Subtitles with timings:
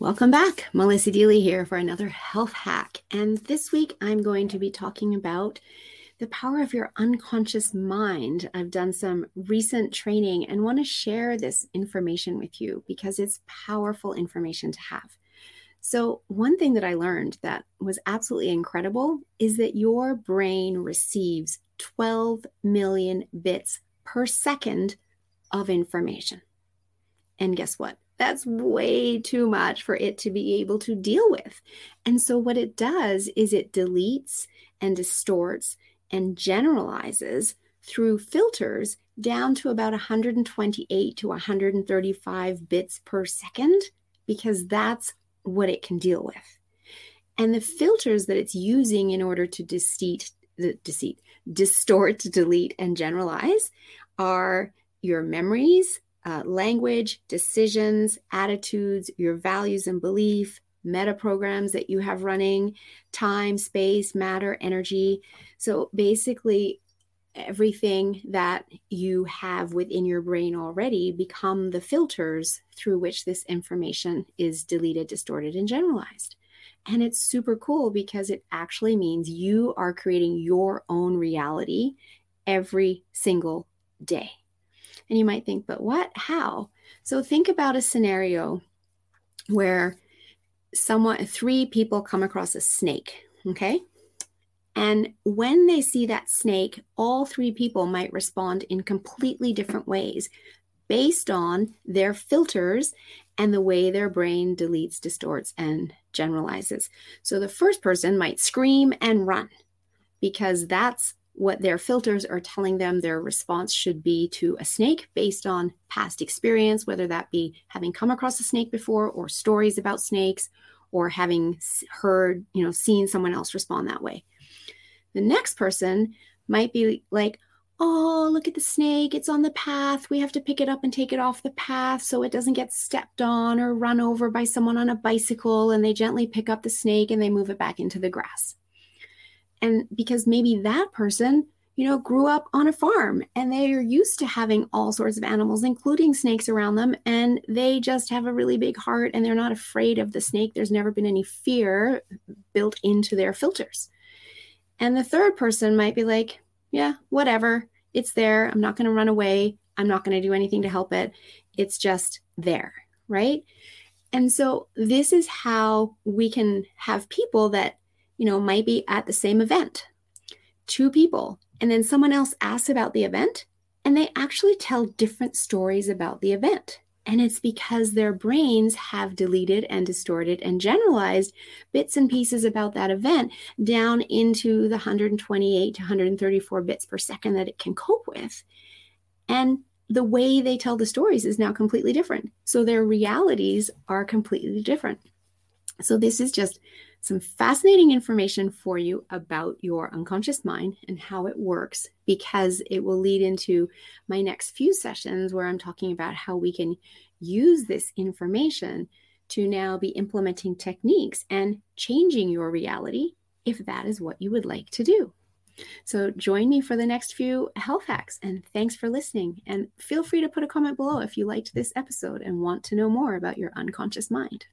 [0.00, 0.64] Welcome back.
[0.72, 3.02] Melissa Deely here for another health hack.
[3.10, 5.60] And this week I'm going to be talking about
[6.18, 8.48] the power of your unconscious mind.
[8.54, 13.40] I've done some recent training and want to share this information with you because it's
[13.66, 15.18] powerful information to have.
[15.82, 21.58] So, one thing that I learned that was absolutely incredible is that your brain receives
[21.76, 24.96] 12 million bits per second
[25.52, 26.40] of information.
[27.38, 27.98] And guess what?
[28.20, 31.62] That's way too much for it to be able to deal with.
[32.04, 34.46] And so, what it does is it deletes
[34.78, 35.78] and distorts
[36.10, 43.80] and generalizes through filters down to about 128 to 135 bits per second,
[44.26, 45.14] because that's
[45.44, 46.58] what it can deal with.
[47.38, 50.30] And the filters that it's using in order to deceit,
[50.84, 53.70] deceit, distort, delete, and generalize
[54.18, 61.98] are your memories, uh, language, decisions, attitudes, your values and belief, meta programs that you
[61.98, 62.74] have running,
[63.12, 65.22] time, space, matter, energy.
[65.58, 66.80] So basically,
[67.34, 74.26] everything that you have within your brain already become the filters through which this information
[74.36, 76.36] is deleted, distorted, and generalized.
[76.86, 81.92] And it's super cool because it actually means you are creating your own reality
[82.46, 83.68] every single
[84.02, 84.30] day.
[85.10, 86.10] And you might think, but what?
[86.14, 86.70] How?
[87.02, 88.62] So think about a scenario
[89.48, 89.96] where
[90.72, 93.80] someone, three people come across a snake, okay?
[94.76, 100.30] And when they see that snake, all three people might respond in completely different ways
[100.86, 102.94] based on their filters
[103.36, 106.88] and the way their brain deletes, distorts, and generalizes.
[107.22, 109.50] So the first person might scream and run
[110.20, 115.08] because that's what their filters are telling them their response should be to a snake
[115.14, 119.78] based on past experience, whether that be having come across a snake before or stories
[119.78, 120.50] about snakes
[120.92, 124.22] or having heard, you know, seen someone else respond that way.
[125.14, 126.14] The next person
[126.46, 127.38] might be like,
[127.78, 129.14] oh, look at the snake.
[129.14, 130.10] It's on the path.
[130.10, 132.52] We have to pick it up and take it off the path so it doesn't
[132.52, 135.70] get stepped on or run over by someone on a bicycle.
[135.70, 138.56] And they gently pick up the snake and they move it back into the grass.
[139.62, 143.80] And because maybe that person, you know, grew up on a farm and they are
[143.80, 148.26] used to having all sorts of animals, including snakes around them, and they just have
[148.26, 150.52] a really big heart and they're not afraid of the snake.
[150.54, 152.02] There's never been any fear
[152.52, 153.88] built into their filters.
[154.78, 158.48] And the third person might be like, yeah, whatever, it's there.
[158.48, 159.56] I'm not going to run away.
[159.76, 161.12] I'm not going to do anything to help it.
[161.56, 162.74] It's just there,
[163.08, 163.42] right?
[164.12, 167.78] And so, this is how we can have people that
[168.20, 169.86] you know, might be at the same event,
[170.66, 173.46] two people, and then someone else asks about the event,
[173.82, 176.80] and they actually tell different stories about the event.
[177.06, 181.32] And it's because their brains have deleted and distorted and generalized
[181.72, 183.32] bits and pieces about that event
[183.64, 188.44] down into the 128 to 134 bits per second that it can cope with.
[189.30, 192.30] And the way they tell the stories is now completely different.
[192.44, 195.00] So their realities are completely different.
[195.80, 196.60] So this is just
[197.00, 202.80] some fascinating information for you about your unconscious mind and how it works because it
[202.84, 203.68] will lead into
[204.08, 206.76] my next few sessions where I'm talking about how we can
[207.20, 208.88] use this information
[209.28, 213.12] to now be implementing techniques and changing your reality
[213.44, 215.12] if that is what you would like to do.
[215.84, 219.40] So join me for the next few health hacks and thanks for listening.
[219.46, 222.64] And feel free to put a comment below if you liked this episode and want
[222.64, 224.46] to know more about your unconscious mind.